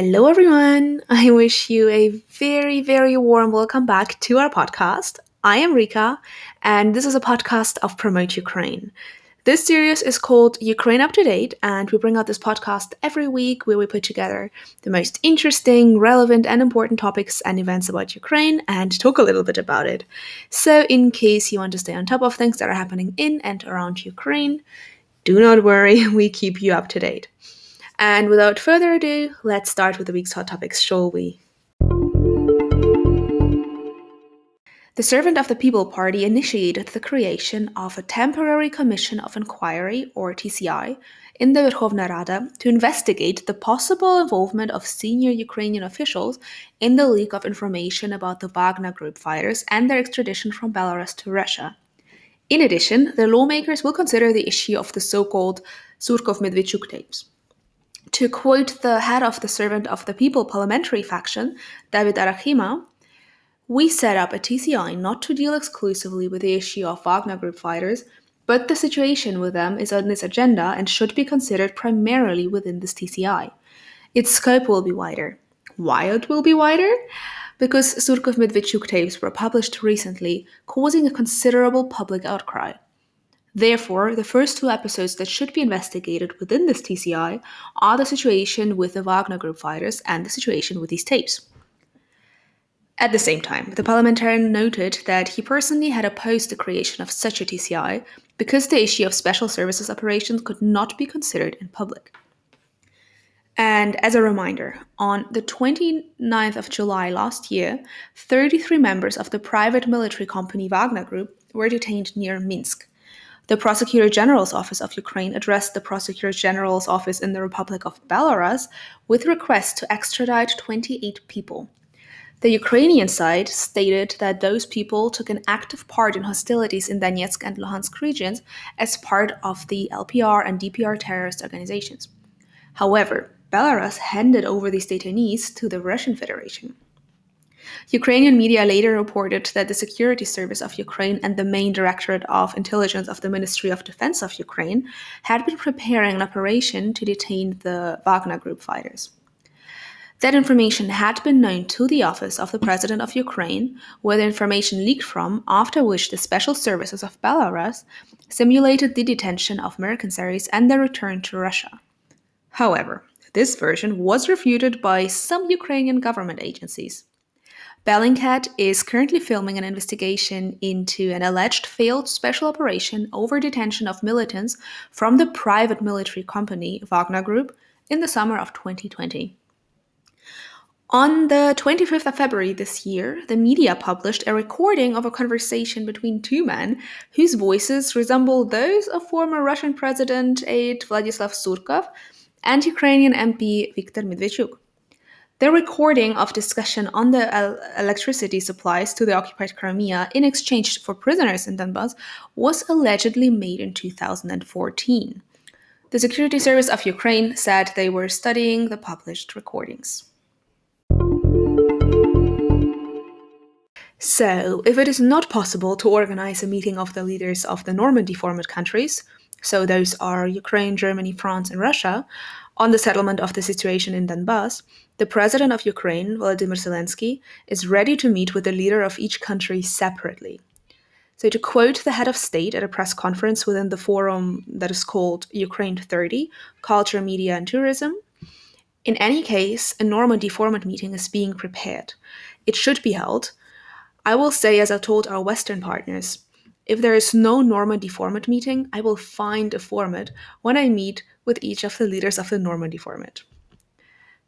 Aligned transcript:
Hello, 0.00 0.28
everyone. 0.28 1.00
I 1.08 1.32
wish 1.32 1.70
you 1.70 1.88
a 1.88 2.10
very, 2.10 2.80
very 2.80 3.16
warm 3.16 3.50
welcome 3.50 3.84
back 3.84 4.20
to 4.20 4.38
our 4.38 4.48
podcast. 4.48 5.18
I 5.42 5.56
am 5.56 5.74
Rika, 5.74 6.20
and 6.62 6.94
this 6.94 7.04
is 7.04 7.16
a 7.16 7.20
podcast 7.20 7.78
of 7.78 7.96
Promote 7.96 8.36
Ukraine. 8.36 8.92
This 9.42 9.66
series 9.66 10.02
is 10.02 10.16
called 10.16 10.56
Ukraine 10.60 11.00
Up 11.00 11.10
to 11.14 11.24
Date, 11.24 11.54
and 11.64 11.90
we 11.90 11.98
bring 11.98 12.16
out 12.16 12.28
this 12.28 12.38
podcast 12.38 12.94
every 13.02 13.26
week 13.26 13.66
where 13.66 13.76
we 13.76 13.86
put 13.86 14.04
together 14.04 14.52
the 14.82 14.90
most 14.90 15.18
interesting, 15.24 15.98
relevant, 15.98 16.46
and 16.46 16.62
important 16.62 17.00
topics 17.00 17.40
and 17.40 17.58
events 17.58 17.88
about 17.88 18.14
Ukraine 18.14 18.62
and 18.68 18.96
talk 19.00 19.18
a 19.18 19.24
little 19.24 19.42
bit 19.42 19.58
about 19.58 19.88
it. 19.88 20.04
So, 20.48 20.84
in 20.84 21.10
case 21.10 21.50
you 21.50 21.58
want 21.58 21.72
to 21.72 21.78
stay 21.78 21.94
on 21.94 22.06
top 22.06 22.22
of 22.22 22.36
things 22.36 22.58
that 22.58 22.68
are 22.68 22.82
happening 22.82 23.14
in 23.16 23.40
and 23.40 23.64
around 23.64 24.04
Ukraine, 24.04 24.62
do 25.24 25.40
not 25.40 25.64
worry, 25.64 26.06
we 26.18 26.30
keep 26.30 26.62
you 26.62 26.72
up 26.72 26.86
to 26.90 27.00
date. 27.00 27.26
And 27.98 28.28
without 28.28 28.60
further 28.60 28.92
ado, 28.92 29.34
let's 29.42 29.70
start 29.70 29.98
with 29.98 30.06
the 30.06 30.12
week's 30.12 30.32
hot 30.32 30.46
topics, 30.46 30.78
shall 30.78 31.10
we? 31.10 31.40
The 34.94 35.02
Servant 35.02 35.36
of 35.36 35.48
the 35.48 35.56
People 35.56 35.86
Party 35.86 36.24
initiated 36.24 36.88
the 36.88 37.00
creation 37.00 37.70
of 37.76 37.98
a 37.98 38.02
Temporary 38.02 38.70
Commission 38.70 39.18
of 39.20 39.36
Inquiry, 39.36 40.12
or 40.14 40.32
TCI, 40.32 40.96
in 41.40 41.52
the 41.52 41.60
Verkhovna 41.60 42.08
Rada 42.08 42.48
to 42.58 42.68
investigate 42.68 43.46
the 43.46 43.54
possible 43.54 44.18
involvement 44.18 44.70
of 44.70 44.86
senior 44.86 45.30
Ukrainian 45.30 45.82
officials 45.82 46.38
in 46.80 46.96
the 46.96 47.08
leak 47.08 47.32
of 47.32 47.44
information 47.44 48.12
about 48.12 48.40
the 48.40 48.48
Wagner 48.48 48.92
Group 48.92 49.18
fighters 49.18 49.64
and 49.68 49.88
their 49.88 49.98
extradition 49.98 50.52
from 50.52 50.72
Belarus 50.72 51.14
to 51.16 51.30
Russia. 51.30 51.76
In 52.48 52.60
addition, 52.62 53.12
the 53.16 53.26
lawmakers 53.26 53.82
will 53.84 53.92
consider 53.92 54.32
the 54.32 54.46
issue 54.46 54.76
of 54.76 54.92
the 54.92 55.00
so 55.00 55.24
called 55.24 55.62
Surkov 56.00 56.40
Medvedchuk 56.40 56.88
tapes. 56.88 57.24
To 58.12 58.28
quote 58.28 58.80
the 58.82 59.00
head 59.00 59.22
of 59.22 59.40
the 59.40 59.48
Servant 59.48 59.86
of 59.86 60.04
the 60.06 60.14
People 60.14 60.44
parliamentary 60.44 61.02
faction, 61.02 61.56
David 61.90 62.16
Arakhamia, 62.16 62.84
we 63.66 63.88
set 63.88 64.16
up 64.16 64.32
a 64.32 64.38
TCI 64.38 64.96
not 64.96 65.20
to 65.22 65.34
deal 65.34 65.52
exclusively 65.52 66.26
with 66.26 66.42
the 66.42 66.54
issue 66.54 66.86
of 66.86 67.04
Wagner 67.04 67.36
Group 67.36 67.58
fighters, 67.58 68.04
but 68.46 68.66
the 68.66 68.76
situation 68.76 69.40
with 69.40 69.52
them 69.52 69.78
is 69.78 69.92
on 69.92 70.08
this 70.08 70.22
agenda 70.22 70.74
and 70.76 70.88
should 70.88 71.14
be 71.14 71.24
considered 71.24 71.76
primarily 71.76 72.46
within 72.46 72.80
this 72.80 72.94
TCI. 72.94 73.50
Its 74.14 74.30
scope 74.30 74.68
will 74.68 74.82
be 74.82 74.92
wider. 74.92 75.38
Why 75.76 76.10
it 76.10 76.28
will 76.28 76.42
be 76.42 76.54
wider? 76.54 76.92
Because 77.58 77.94
Surkov 77.96 78.36
Medvedchuk 78.36 78.86
tapes 78.86 79.20
were 79.20 79.30
published 79.30 79.82
recently, 79.82 80.46
causing 80.66 81.06
a 81.06 81.10
considerable 81.10 81.84
public 81.84 82.24
outcry. 82.24 82.72
Therefore, 83.58 84.14
the 84.14 84.22
first 84.22 84.56
two 84.58 84.70
episodes 84.70 85.16
that 85.16 85.26
should 85.26 85.52
be 85.52 85.62
investigated 85.62 86.38
within 86.38 86.66
this 86.66 86.80
TCI 86.80 87.42
are 87.82 87.96
the 87.96 88.06
situation 88.06 88.76
with 88.76 88.94
the 88.94 89.02
Wagner 89.02 89.36
Group 89.36 89.58
fighters 89.58 90.00
and 90.06 90.24
the 90.24 90.30
situation 90.30 90.80
with 90.80 90.90
these 90.90 91.02
tapes. 91.02 91.40
At 92.98 93.10
the 93.10 93.18
same 93.18 93.40
time, 93.40 93.72
the 93.74 93.82
parliamentarian 93.82 94.52
noted 94.52 94.98
that 95.06 95.30
he 95.30 95.42
personally 95.42 95.88
had 95.88 96.04
opposed 96.04 96.50
the 96.50 96.54
creation 96.54 97.02
of 97.02 97.10
such 97.10 97.40
a 97.40 97.44
TCI 97.44 98.04
because 98.36 98.68
the 98.68 98.80
issue 98.80 99.04
of 99.04 99.12
special 99.12 99.48
services 99.48 99.90
operations 99.90 100.42
could 100.42 100.62
not 100.62 100.96
be 100.96 101.04
considered 101.04 101.56
in 101.60 101.66
public. 101.66 102.14
And 103.56 103.96
as 104.04 104.14
a 104.14 104.22
reminder, 104.22 104.78
on 105.00 105.26
the 105.32 105.42
29th 105.42 106.54
of 106.54 106.70
July 106.70 107.10
last 107.10 107.50
year, 107.50 107.82
33 108.14 108.78
members 108.78 109.16
of 109.16 109.30
the 109.30 109.40
private 109.40 109.88
military 109.88 110.26
company 110.26 110.68
Wagner 110.68 111.02
Group 111.02 111.36
were 111.52 111.68
detained 111.68 112.16
near 112.16 112.38
Minsk 112.38 112.86
the 113.48 113.56
Prosecutor 113.56 114.10
General's 114.10 114.52
Office 114.52 114.82
of 114.82 114.94
Ukraine 114.94 115.34
addressed 115.34 115.72
the 115.72 115.80
Prosecutor 115.80 116.32
General's 116.32 116.86
Office 116.86 117.18
in 117.20 117.32
the 117.32 117.40
Republic 117.40 117.86
of 117.86 118.06
Belarus 118.06 118.68
with 119.08 119.24
requests 119.24 119.72
to 119.80 119.90
extradite 119.90 120.52
28 120.58 121.20
people. 121.28 121.70
The 122.42 122.50
Ukrainian 122.50 123.08
side 123.08 123.48
stated 123.48 124.16
that 124.18 124.42
those 124.42 124.66
people 124.66 125.08
took 125.08 125.30
an 125.30 125.42
active 125.48 125.88
part 125.88 126.14
in 126.14 126.24
hostilities 126.24 126.90
in 126.90 127.00
Donetsk 127.00 127.42
and 127.42 127.56
Luhansk 127.56 128.02
regions 128.02 128.42
as 128.76 128.98
part 128.98 129.32
of 129.42 129.66
the 129.68 129.88
LPR 129.92 130.46
and 130.46 130.60
DPR 130.60 130.98
terrorist 131.00 131.42
organizations. 131.42 132.08
However, 132.74 133.30
Belarus 133.50 133.96
handed 133.96 134.44
over 134.44 134.70
these 134.70 134.86
detainees 134.86 135.54
to 135.54 135.70
the 135.70 135.80
Russian 135.80 136.14
Federation. 136.14 136.76
Ukrainian 137.90 138.36
media 138.38 138.64
later 138.64 138.92
reported 138.92 139.46
that 139.54 139.68
the 139.68 139.74
Security 139.74 140.24
Service 140.24 140.60
of 140.60 140.74
Ukraine 140.74 141.20
and 141.22 141.36
the 141.36 141.44
main 141.44 141.72
Directorate 141.72 142.24
of 142.24 142.56
Intelligence 142.56 143.08
of 143.08 143.20
the 143.20 143.30
Ministry 143.30 143.70
of 143.70 143.84
Defense 143.84 144.22
of 144.22 144.34
Ukraine 144.34 144.88
had 145.22 145.46
been 145.46 145.56
preparing 145.56 146.14
an 146.14 146.22
operation 146.22 146.94
to 146.94 147.04
detain 147.04 147.58
the 147.62 148.00
Wagner 148.04 148.38
Group 148.38 148.60
fighters. 148.62 149.10
That 150.20 150.34
information 150.34 150.88
had 150.88 151.22
been 151.22 151.40
known 151.40 151.66
to 151.66 151.86
the 151.86 152.02
office 152.02 152.40
of 152.40 152.50
the 152.50 152.58
President 152.58 153.00
of 153.00 153.14
Ukraine, 153.14 153.78
where 154.02 154.16
the 154.16 154.24
information 154.24 154.84
leaked 154.84 155.04
from, 155.04 155.44
after 155.46 155.84
which 155.84 156.10
the 156.10 156.16
special 156.16 156.56
services 156.56 157.04
of 157.04 157.20
Belarus 157.22 157.84
simulated 158.28 158.94
the 158.94 159.04
detention 159.04 159.60
of 159.60 159.78
mercenaries 159.78 160.48
and 160.48 160.68
their 160.68 160.80
return 160.80 161.22
to 161.22 161.38
Russia. 161.38 161.80
However, 162.50 163.04
this 163.32 163.54
version 163.54 163.98
was 163.98 164.28
refuted 164.28 164.82
by 164.82 165.06
some 165.06 165.48
Ukrainian 165.48 166.00
government 166.00 166.40
agencies. 166.42 167.04
Bellingcat 167.88 168.48
is 168.58 168.82
currently 168.82 169.18
filming 169.18 169.56
an 169.56 169.64
investigation 169.64 170.58
into 170.60 171.10
an 171.10 171.22
alleged 171.22 171.64
failed 171.64 172.06
special 172.06 172.46
operation 172.46 173.08
over 173.14 173.40
detention 173.40 173.88
of 173.88 174.02
militants 174.02 174.58
from 174.90 175.16
the 175.16 175.28
private 175.28 175.80
military 175.80 176.22
company 176.22 176.82
Wagner 176.90 177.22
Group 177.22 177.56
in 177.88 178.00
the 178.00 178.06
summer 178.06 178.36
of 178.36 178.52
2020. 178.52 179.34
On 180.90 181.28
the 181.28 181.54
25th 181.56 182.04
of 182.04 182.14
February 182.14 182.52
this 182.52 182.84
year, 182.84 183.22
the 183.26 183.38
media 183.38 183.74
published 183.74 184.22
a 184.26 184.34
recording 184.34 184.94
of 184.94 185.06
a 185.06 185.10
conversation 185.10 185.86
between 185.86 186.20
two 186.20 186.44
men 186.44 186.82
whose 187.16 187.36
voices 187.36 187.96
resemble 187.96 188.44
those 188.44 188.86
of 188.88 189.08
former 189.08 189.42
Russian 189.42 189.72
President 189.72 190.44
aide 190.46 190.82
Vladislav 190.82 191.32
Surkov 191.32 191.88
and 192.44 192.66
Ukrainian 192.66 193.14
MP 193.14 193.74
Viktor 193.74 194.02
Medvedchuk. 194.02 194.58
The 195.40 195.52
recording 195.52 196.16
of 196.16 196.32
discussion 196.32 196.88
on 196.92 197.12
the 197.12 197.32
uh, 197.32 197.54
electricity 197.78 198.40
supplies 198.40 198.92
to 198.94 199.06
the 199.06 199.12
occupied 199.12 199.54
Crimea 199.54 200.08
in 200.12 200.24
exchange 200.24 200.82
for 200.82 200.96
prisoners 200.96 201.46
in 201.46 201.56
Donbass 201.56 201.94
was 202.34 202.68
allegedly 202.68 203.30
made 203.30 203.60
in 203.60 203.72
2014. 203.72 205.22
The 205.90 205.98
Security 206.00 206.40
Service 206.40 206.68
of 206.68 206.84
Ukraine 206.84 207.36
said 207.36 207.70
they 207.76 207.88
were 207.88 208.08
studying 208.08 208.68
the 208.68 208.76
published 208.76 209.36
recordings. 209.36 210.06
So, 214.00 214.62
if 214.66 214.76
it 214.76 214.88
is 214.88 214.98
not 214.98 215.30
possible 215.30 215.76
to 215.76 215.88
organize 215.88 216.42
a 216.42 216.48
meeting 216.48 216.78
of 216.78 216.94
the 216.94 217.04
leaders 217.04 217.44
of 217.44 217.62
the 217.62 217.72
Normandy 217.72 218.14
format 218.14 218.48
countries, 218.48 219.04
so 219.42 219.64
those 219.64 219.94
are 220.00 220.26
Ukraine, 220.26 220.76
Germany, 220.76 221.12
France, 221.12 221.48
and 221.50 221.60
Russia, 221.60 222.04
on 222.56 222.72
the 222.72 222.78
settlement 222.78 223.20
of 223.20 223.34
the 223.34 223.42
situation 223.42 223.94
in 223.94 224.08
Donbass, 224.08 224.62
the 224.98 225.06
president 225.06 225.52
of 225.52 225.66
Ukraine, 225.66 226.18
Volodymyr 226.18 226.56
Zelensky, 226.56 227.20
is 227.46 227.66
ready 227.66 227.96
to 227.96 228.08
meet 228.08 228.34
with 228.34 228.44
the 228.44 228.52
leader 228.52 228.82
of 228.82 228.98
each 228.98 229.20
country 229.20 229.62
separately. 229.62 230.40
So, 231.16 231.28
to 231.28 231.38
quote 231.38 231.82
the 231.82 231.92
head 231.92 232.06
of 232.06 232.16
state 232.16 232.54
at 232.54 232.62
a 232.62 232.68
press 232.68 232.94
conference 232.94 233.46
within 233.46 233.70
the 233.70 233.76
forum 233.76 234.44
that 234.46 234.70
is 234.70 234.84
called 234.84 235.26
Ukraine 235.32 235.76
30 235.76 236.30
Culture, 236.62 237.00
Media, 237.00 237.36
and 237.36 237.48
Tourism, 237.48 237.94
in 238.84 238.96
any 238.96 239.22
case, 239.22 239.74
a 239.78 239.84
Normandy 239.84 240.28
format 240.28 240.64
meeting 240.64 240.94
is 240.94 241.08
being 241.08 241.34
prepared. 241.34 241.94
It 242.46 242.56
should 242.56 242.82
be 242.82 242.92
held. 242.92 243.32
I 244.06 244.14
will 244.14 244.30
say, 244.30 244.60
as 244.60 244.70
I 244.70 244.78
told 244.78 245.06
our 245.06 245.20
Western 245.20 245.60
partners, 245.60 246.20
if 246.64 246.80
there 246.80 246.94
is 246.94 247.12
no 247.12 247.42
Normandy 247.42 247.88
format 247.88 248.28
meeting, 248.28 248.68
I 248.72 248.80
will 248.80 248.96
find 248.96 249.52
a 249.52 249.58
format 249.58 250.10
when 250.42 250.56
I 250.56 250.68
meet 250.68 251.02
with 251.24 251.38
each 251.42 251.64
of 251.64 251.76
the 251.76 251.86
leaders 251.86 252.18
of 252.18 252.30
the 252.30 252.38
Normandy 252.38 252.78
format. 252.78 253.22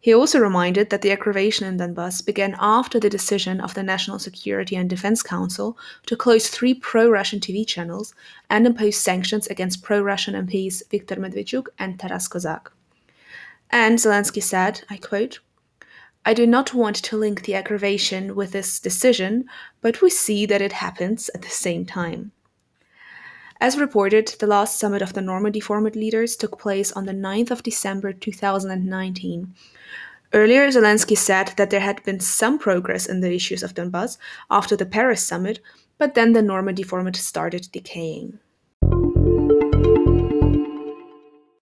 He 0.03 0.15
also 0.15 0.39
reminded 0.39 0.89
that 0.89 1.03
the 1.03 1.13
aggravation 1.13 1.67
in 1.67 1.77
Donbass 1.77 2.25
began 2.25 2.57
after 2.59 2.99
the 2.99 3.11
decision 3.11 3.61
of 3.61 3.75
the 3.75 3.83
National 3.83 4.19
Security 4.19 4.75
and 4.75 4.89
Defense 4.89 5.23
Council 5.23 5.77
to 6.07 6.17
close 6.17 6.49
three 6.49 6.73
pro 6.73 7.11
Russian 7.11 7.39
TV 7.39 7.67
channels 7.67 8.15
and 8.49 8.67
impose 8.67 8.97
sanctions 8.97 9.47
against 9.49 9.83
pro 9.83 10.01
Russian 10.01 10.35
MPs 10.35 10.83
Viktor 10.91 11.17
Medvedchuk 11.17 11.67
and 11.79 12.01
Taras 12.01 12.29
Kozak. 12.29 12.69
And 13.69 13.99
Zelensky 13.99 14.43
said, 14.43 14.83
I 14.89 14.97
quote, 14.97 15.41
I 16.25 16.33
do 16.33 16.47
not 16.47 16.73
want 16.73 16.97
to 16.97 17.19
link 17.19 17.43
the 17.43 17.55
aggravation 17.55 18.35
with 18.35 18.53
this 18.53 18.81
decision, 18.81 19.51
but 19.83 20.01
we 20.01 20.09
see 20.09 20.47
that 20.47 20.63
it 20.63 20.73
happens 20.73 21.29
at 21.35 21.43
the 21.43 21.49
same 21.51 21.85
time. 21.85 22.33
As 23.63 23.77
reported, 23.77 24.27
the 24.39 24.47
last 24.47 24.79
summit 24.79 25.03
of 25.03 25.13
the 25.13 25.21
Normandy 25.21 25.61
format 25.61 25.95
leaders 25.95 26.35
took 26.35 26.59
place 26.59 26.93
on 26.93 27.05
the 27.05 27.13
9th 27.13 27.51
of 27.51 27.63
December 27.63 28.15
2019. 28.15 29.55
Earlier, 30.33 30.69
Zelensky 30.69 31.17
said 31.17 31.53
that 31.59 31.69
there 31.69 31.81
had 31.81 32.03
been 32.05 32.21
some 32.21 32.59
progress 32.59 33.05
in 33.05 33.21
the 33.21 33.35
issues 33.35 33.63
of 33.63 33.75
Donbass 33.75 34.17
after 34.51 34.77
the 34.77 34.87
Paris 34.87 35.23
summit, 35.23 35.61
but 35.99 36.15
then 36.15 36.33
the 36.33 36.41
Normandy 36.41 36.83
format 36.83 37.17
started 37.17 37.69
decaying. 37.71 38.39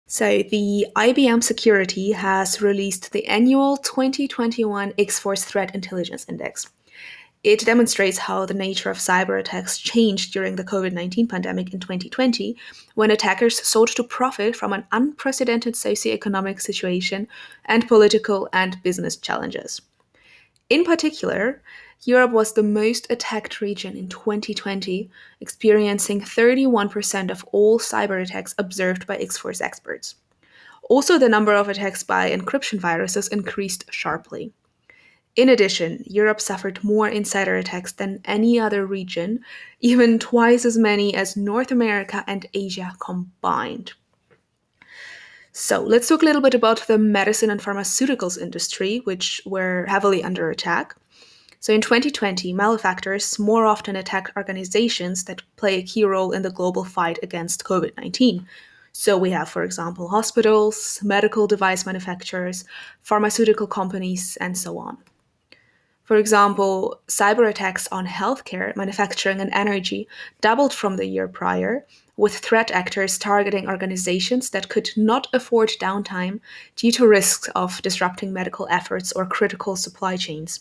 So, 0.06 0.42
the 0.44 0.86
IBM 0.94 1.42
Security 1.42 2.12
has 2.12 2.62
released 2.62 3.10
the 3.10 3.26
annual 3.26 3.76
2021 3.76 4.94
X 4.96 5.18
Force 5.18 5.44
Threat 5.44 5.74
Intelligence 5.74 6.24
Index. 6.28 6.70
It 7.44 7.64
demonstrates 7.64 8.18
how 8.18 8.46
the 8.46 8.54
nature 8.54 8.90
of 8.90 8.98
cyber 8.98 9.38
attacks 9.38 9.78
changed 9.78 10.32
during 10.32 10.56
the 10.56 10.64
COVID 10.64 10.92
19 10.92 11.28
pandemic 11.28 11.72
in 11.72 11.78
2020, 11.78 12.56
when 12.96 13.12
attackers 13.12 13.64
sought 13.64 13.90
to 13.90 14.02
profit 14.02 14.56
from 14.56 14.72
an 14.72 14.84
unprecedented 14.90 15.74
socioeconomic 15.74 16.60
situation 16.60 17.28
and 17.64 17.86
political 17.86 18.48
and 18.52 18.82
business 18.82 19.16
challenges. 19.16 19.80
In 20.68 20.84
particular, 20.84 21.62
Europe 22.02 22.32
was 22.32 22.52
the 22.52 22.62
most 22.64 23.06
attacked 23.08 23.60
region 23.60 23.96
in 23.96 24.08
2020, 24.08 25.08
experiencing 25.40 26.20
31% 26.20 27.30
of 27.30 27.44
all 27.52 27.78
cyber 27.78 28.20
attacks 28.20 28.54
observed 28.58 29.06
by 29.06 29.16
X 29.16 29.38
Force 29.38 29.60
experts. 29.60 30.16
Also, 30.90 31.18
the 31.18 31.28
number 31.28 31.54
of 31.54 31.68
attacks 31.68 32.02
by 32.02 32.30
encryption 32.30 32.80
viruses 32.80 33.28
increased 33.28 33.84
sharply. 33.90 34.52
In 35.38 35.48
addition, 35.48 36.02
Europe 36.04 36.40
suffered 36.40 36.82
more 36.82 37.08
insider 37.08 37.54
attacks 37.54 37.92
than 37.92 38.20
any 38.24 38.58
other 38.58 38.84
region, 38.84 39.38
even 39.78 40.18
twice 40.18 40.64
as 40.64 40.76
many 40.76 41.14
as 41.14 41.36
North 41.36 41.70
America 41.70 42.24
and 42.26 42.44
Asia 42.54 42.96
combined. 42.98 43.92
So, 45.52 45.80
let's 45.80 46.08
talk 46.08 46.22
a 46.22 46.24
little 46.24 46.42
bit 46.42 46.54
about 46.54 46.88
the 46.88 46.98
medicine 46.98 47.50
and 47.50 47.60
pharmaceuticals 47.60 48.36
industry, 48.36 49.00
which 49.04 49.40
were 49.46 49.86
heavily 49.86 50.24
under 50.24 50.50
attack. 50.50 50.96
So 51.60 51.72
in 51.72 51.82
2020, 51.82 52.52
malefactors 52.52 53.38
more 53.38 53.64
often 53.64 53.94
attacked 53.94 54.36
organizations 54.36 55.22
that 55.24 55.42
play 55.54 55.76
a 55.76 55.84
key 55.84 56.02
role 56.02 56.32
in 56.32 56.42
the 56.42 56.50
global 56.50 56.82
fight 56.82 57.20
against 57.22 57.62
COVID 57.62 57.96
19. 57.96 58.44
So 58.90 59.16
we 59.16 59.30
have, 59.30 59.48
for 59.48 59.62
example, 59.62 60.08
hospitals, 60.08 60.98
medical 61.04 61.46
device 61.46 61.86
manufacturers, 61.86 62.64
pharmaceutical 63.02 63.68
companies, 63.68 64.36
and 64.40 64.58
so 64.58 64.78
on. 64.78 64.98
For 66.08 66.16
example, 66.16 67.02
cyber 67.06 67.46
attacks 67.50 67.86
on 67.92 68.06
healthcare, 68.06 68.74
manufacturing, 68.74 69.42
and 69.42 69.50
energy 69.52 70.08
doubled 70.40 70.72
from 70.72 70.96
the 70.96 71.04
year 71.04 71.28
prior, 71.28 71.84
with 72.16 72.38
threat 72.38 72.70
actors 72.70 73.18
targeting 73.18 73.68
organizations 73.68 74.48
that 74.48 74.70
could 74.70 74.88
not 74.96 75.26
afford 75.34 75.68
downtime 75.78 76.40
due 76.76 76.92
to 76.92 77.06
risks 77.06 77.50
of 77.54 77.82
disrupting 77.82 78.32
medical 78.32 78.66
efforts 78.70 79.12
or 79.12 79.26
critical 79.26 79.76
supply 79.76 80.16
chains. 80.16 80.60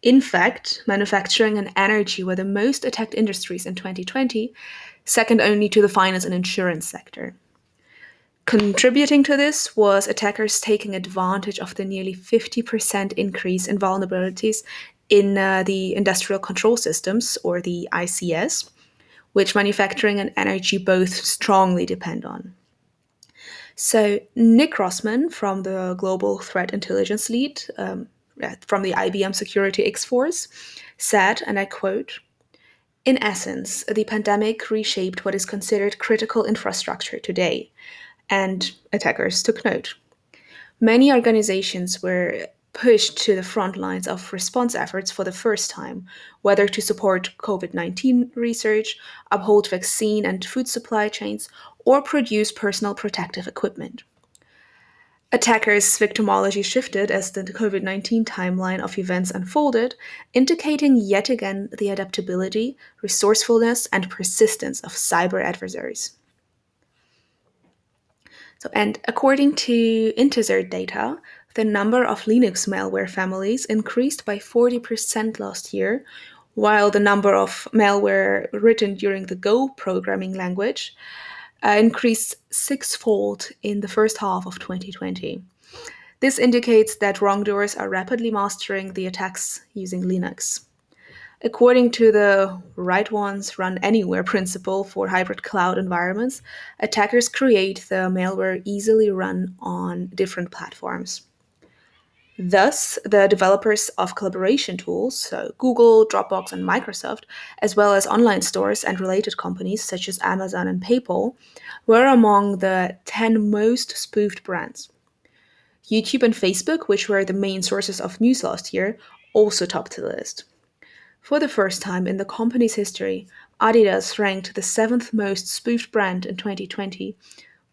In 0.00 0.22
fact, 0.22 0.82
manufacturing 0.86 1.58
and 1.58 1.70
energy 1.76 2.24
were 2.24 2.36
the 2.36 2.42
most 2.42 2.86
attacked 2.86 3.12
industries 3.12 3.66
in 3.66 3.74
2020, 3.74 4.54
second 5.04 5.42
only 5.42 5.68
to 5.68 5.82
the 5.82 5.90
finance 5.90 6.24
and 6.24 6.32
insurance 6.32 6.88
sector. 6.88 7.34
Contributing 8.48 9.22
to 9.24 9.36
this 9.36 9.76
was 9.76 10.08
attackers 10.08 10.58
taking 10.58 10.94
advantage 10.94 11.58
of 11.58 11.74
the 11.74 11.84
nearly 11.84 12.14
50% 12.14 13.12
increase 13.12 13.68
in 13.68 13.78
vulnerabilities 13.78 14.62
in 15.10 15.36
uh, 15.36 15.62
the 15.64 15.94
industrial 15.94 16.40
control 16.40 16.78
systems, 16.78 17.36
or 17.44 17.60
the 17.60 17.86
ICS, 17.92 18.70
which 19.34 19.54
manufacturing 19.54 20.18
and 20.18 20.32
energy 20.38 20.78
both 20.78 21.14
strongly 21.14 21.84
depend 21.84 22.24
on. 22.24 22.54
So, 23.76 24.18
Nick 24.34 24.76
Rossmann 24.76 25.30
from 25.30 25.62
the 25.62 25.94
Global 25.98 26.38
Threat 26.38 26.72
Intelligence 26.72 27.28
Lead 27.28 27.60
um, 27.76 28.08
from 28.66 28.80
the 28.80 28.92
IBM 28.92 29.34
Security 29.34 29.84
X 29.84 30.06
Force 30.06 30.48
said, 30.96 31.42
and 31.46 31.58
I 31.58 31.66
quote, 31.66 32.20
in 33.04 33.22
essence, 33.22 33.84
the 33.84 34.04
pandemic 34.04 34.70
reshaped 34.70 35.26
what 35.26 35.34
is 35.34 35.44
considered 35.44 35.98
critical 35.98 36.46
infrastructure 36.46 37.18
today, 37.18 37.72
and 38.30 38.72
attackers 38.92 39.42
took 39.42 39.64
note. 39.64 39.94
Many 40.80 41.12
organizations 41.12 42.02
were 42.02 42.48
pushed 42.72 43.18
to 43.18 43.34
the 43.34 43.42
front 43.42 43.76
lines 43.76 44.06
of 44.06 44.32
response 44.32 44.74
efforts 44.74 45.10
for 45.10 45.24
the 45.24 45.32
first 45.32 45.70
time, 45.70 46.06
whether 46.42 46.68
to 46.68 46.80
support 46.80 47.34
COVID 47.38 47.74
19 47.74 48.30
research, 48.36 48.96
uphold 49.32 49.68
vaccine 49.68 50.24
and 50.24 50.44
food 50.44 50.68
supply 50.68 51.08
chains, 51.08 51.48
or 51.84 52.00
produce 52.00 52.52
personal 52.52 52.94
protective 52.94 53.48
equipment. 53.48 54.04
Attackers' 55.32 55.98
victimology 55.98 56.64
shifted 56.64 57.10
as 57.10 57.32
the 57.32 57.42
COVID 57.42 57.82
19 57.82 58.24
timeline 58.24 58.80
of 58.80 58.96
events 58.96 59.30
unfolded, 59.30 59.94
indicating 60.32 60.96
yet 60.96 61.28
again 61.28 61.68
the 61.76 61.90
adaptability, 61.90 62.76
resourcefulness, 63.02 63.86
and 63.92 64.08
persistence 64.08 64.80
of 64.82 64.92
cyber 64.92 65.42
adversaries. 65.42 66.17
So, 68.58 68.68
and 68.72 68.98
according 69.06 69.54
to 69.66 70.12
Intezer 70.18 70.68
data, 70.68 71.18
the 71.54 71.64
number 71.64 72.04
of 72.04 72.22
Linux 72.22 72.66
malware 72.68 73.08
families 73.08 73.64
increased 73.66 74.24
by 74.24 74.38
40% 74.38 75.38
last 75.38 75.72
year, 75.72 76.04
while 76.54 76.90
the 76.90 77.00
number 77.00 77.34
of 77.34 77.68
malware 77.72 78.48
written 78.52 78.94
during 78.96 79.26
the 79.26 79.36
Go 79.36 79.68
programming 79.68 80.34
language 80.34 80.96
uh, 81.64 81.76
increased 81.78 82.36
sixfold 82.50 83.48
in 83.62 83.80
the 83.80 83.88
first 83.88 84.18
half 84.18 84.44
of 84.44 84.58
2020. 84.58 85.40
This 86.20 86.40
indicates 86.40 86.96
that 86.96 87.20
wrongdoers 87.20 87.76
are 87.76 87.88
rapidly 87.88 88.32
mastering 88.32 88.92
the 88.92 89.06
attacks 89.06 89.60
using 89.74 90.02
Linux. 90.02 90.67
According 91.42 91.92
to 91.92 92.10
the 92.10 92.60
write 92.74 93.12
once, 93.12 93.60
run 93.60 93.78
anywhere 93.78 94.24
principle 94.24 94.82
for 94.82 95.06
hybrid 95.06 95.44
cloud 95.44 95.78
environments, 95.78 96.42
attackers 96.80 97.28
create 97.28 97.86
the 97.88 98.10
malware 98.10 98.60
easily 98.64 99.10
run 99.10 99.54
on 99.60 100.06
different 100.16 100.50
platforms. 100.50 101.22
Thus, 102.40 102.98
the 103.04 103.28
developers 103.28 103.88
of 103.98 104.16
collaboration 104.16 104.76
tools, 104.76 105.18
so 105.18 105.52
Google, 105.58 106.06
Dropbox, 106.06 106.52
and 106.52 106.64
Microsoft, 106.64 107.22
as 107.62 107.76
well 107.76 107.94
as 107.94 108.06
online 108.06 108.42
stores 108.42 108.82
and 108.82 109.00
related 109.00 109.36
companies 109.36 109.82
such 109.82 110.08
as 110.08 110.20
Amazon 110.22 110.66
and 110.66 110.82
PayPal, 110.82 111.34
were 111.86 112.06
among 112.06 112.58
the 112.58 112.96
10 113.04 113.50
most 113.50 113.96
spoofed 113.96 114.42
brands. 114.42 114.90
YouTube 115.88 116.22
and 116.22 116.34
Facebook, 116.34 116.88
which 116.88 117.08
were 117.08 117.24
the 117.24 117.32
main 117.32 117.62
sources 117.62 118.00
of 118.00 118.20
news 118.20 118.42
last 118.42 118.74
year, 118.74 118.98
also 119.32 119.66
topped 119.66 119.96
the 119.96 120.02
list. 120.02 120.44
For 121.28 121.38
the 121.38 121.46
first 121.46 121.82
time 121.82 122.06
in 122.06 122.16
the 122.16 122.24
company's 122.24 122.76
history, 122.76 123.26
Adidas 123.60 124.18
ranked 124.18 124.54
the 124.54 124.62
seventh 124.62 125.12
most 125.12 125.46
spoofed 125.46 125.92
brand 125.92 126.24
in 126.24 126.38
2020, 126.38 127.14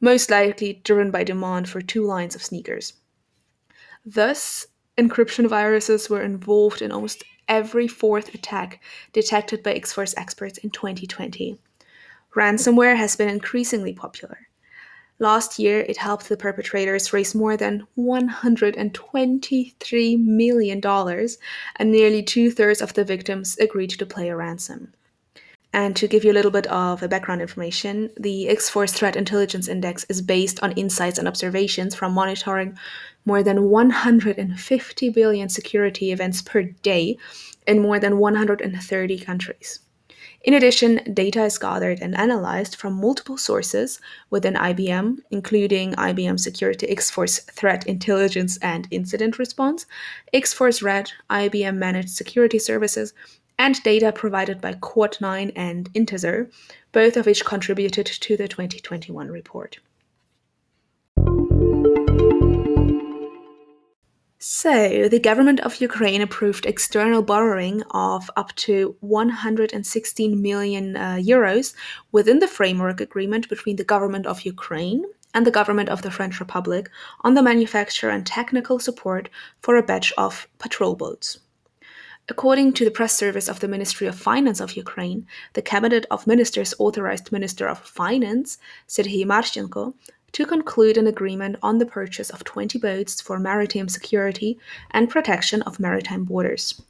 most 0.01 0.29
likely 0.29 0.81
driven 0.83 1.09
by 1.09 1.23
demand 1.23 1.69
for 1.69 1.79
two 1.79 2.03
lines 2.03 2.35
of 2.35 2.43
sneakers. 2.43 2.95
Thus, 4.05 4.67
encryption 4.97 5.47
viruses 5.47 6.09
were 6.09 6.21
involved 6.21 6.81
in 6.81 6.91
almost 6.91 7.23
every 7.47 7.87
fourth 7.87 8.35
attack 8.35 8.83
detected 9.13 9.63
by 9.63 9.71
X 9.71 9.93
Force 9.93 10.13
experts 10.17 10.57
in 10.57 10.69
2020. 10.69 11.57
Ransomware 12.35 12.97
has 12.97 13.15
been 13.15 13.29
increasingly 13.29 13.93
popular. 13.93 14.44
Last 15.19 15.59
year, 15.59 15.79
it 15.79 15.95
helped 15.95 16.27
the 16.27 16.35
perpetrators 16.35 17.13
raise 17.13 17.33
more 17.33 17.55
than 17.55 17.87
$123 17.97 20.25
million, 20.25 20.81
and 21.77 21.91
nearly 21.91 22.21
two 22.21 22.51
thirds 22.51 22.81
of 22.81 22.93
the 22.95 23.05
victims 23.05 23.57
agreed 23.57 23.91
to 23.91 24.05
pay 24.05 24.27
a 24.27 24.35
ransom. 24.35 24.93
And 25.71 25.95
to 25.95 26.07
give 26.07 26.25
you 26.25 26.31
a 26.31 26.33
little 26.33 26.51
bit 26.51 26.67
of 26.67 27.09
background 27.09 27.41
information, 27.41 28.09
the 28.17 28.49
X 28.49 28.69
Force 28.69 28.91
Threat 28.91 29.15
Intelligence 29.15 29.69
Index 29.69 30.03
is 30.09 30.21
based 30.21 30.61
on 30.61 30.73
insights 30.73 31.17
and 31.17 31.29
observations 31.29 31.95
from 31.95 32.13
monitoring 32.13 32.77
more 33.25 33.41
than 33.41 33.69
150 33.69 35.09
billion 35.09 35.49
security 35.49 36.11
events 36.11 36.41
per 36.41 36.63
day 36.63 37.17
in 37.67 37.81
more 37.81 37.99
than 37.99 38.19
130 38.19 39.19
countries. 39.19 39.79
In 40.45 40.53
addition, 40.53 41.01
data 41.11 41.43
is 41.43 41.57
gathered 41.57 42.01
and 42.03 42.15
analyzed 42.15 42.75
from 42.75 42.93
multiple 42.93 43.35
sources 43.35 43.99
within 44.29 44.53
IBM, 44.53 45.17
including 45.31 45.93
IBM 45.93 46.39
Security 46.39 46.87
X 46.87 47.09
Force 47.09 47.39
Threat 47.39 47.87
Intelligence 47.87 48.57
and 48.57 48.87
Incident 48.91 49.39
Response, 49.39 49.87
X 50.31 50.53
Force 50.53 50.83
Red, 50.83 51.11
IBM 51.31 51.77
Managed 51.77 52.11
Security 52.11 52.59
Services, 52.59 53.15
and 53.57 53.81
data 53.81 54.11
provided 54.11 54.61
by 54.61 54.73
Quad9 54.73 55.51
and 55.55 55.91
Intezer, 55.93 56.51
both 56.91 57.17
of 57.17 57.25
which 57.25 57.43
contributed 57.43 58.05
to 58.05 58.37
the 58.37 58.47
2021 58.47 59.29
report. 59.29 59.79
So, 64.47 65.09
the 65.09 65.17
government 65.17 65.59
of 65.61 65.81
Ukraine 65.81 66.21
approved 66.21 66.67
external 66.67 67.23
borrowing 67.23 67.81
of 67.89 68.29
up 68.37 68.53
to 68.57 68.95
116 68.99 70.39
million 70.39 70.95
uh, 70.95 71.15
euros 71.15 71.73
within 72.11 72.37
the 72.37 72.47
framework 72.47 73.01
agreement 73.01 73.49
between 73.49 73.77
the 73.77 73.83
government 73.83 74.27
of 74.27 74.43
Ukraine 74.43 75.03
and 75.33 75.47
the 75.47 75.57
government 75.59 75.89
of 75.89 76.03
the 76.03 76.11
French 76.11 76.39
Republic 76.39 76.91
on 77.21 77.33
the 77.33 77.41
manufacture 77.41 78.11
and 78.11 78.23
technical 78.23 78.77
support 78.77 79.29
for 79.61 79.77
a 79.77 79.81
batch 79.81 80.13
of 80.15 80.47
patrol 80.59 80.95
boats. 80.95 81.39
According 82.29 82.73
to 82.73 82.85
the 82.85 82.91
press 82.91 83.13
service 83.13 83.47
of 83.49 83.61
the 83.61 83.67
Ministry 83.67 84.05
of 84.05 84.15
Finance 84.15 84.59
of 84.59 84.73
Ukraine, 84.73 85.25
the 85.53 85.63
Cabinet 85.63 86.05
of 86.11 86.27
Ministers 86.27 86.75
authorized 86.77 87.31
Minister 87.31 87.67
of 87.67 87.79
Finance, 87.79 88.59
Serhiy 88.87 89.25
Marchenko, 89.25 89.95
to 90.33 90.45
conclude 90.45 90.97
an 90.97 91.07
agreement 91.07 91.57
on 91.63 91.77
the 91.77 91.85
purchase 91.85 92.29
of 92.29 92.43
20 92.43 92.77
boats 92.79 93.21
for 93.21 93.39
maritime 93.39 93.87
security 93.89 94.59
and 94.91 95.09
protection 95.09 95.61
of 95.63 95.79
maritime 95.79 96.23
borders. 96.23 96.81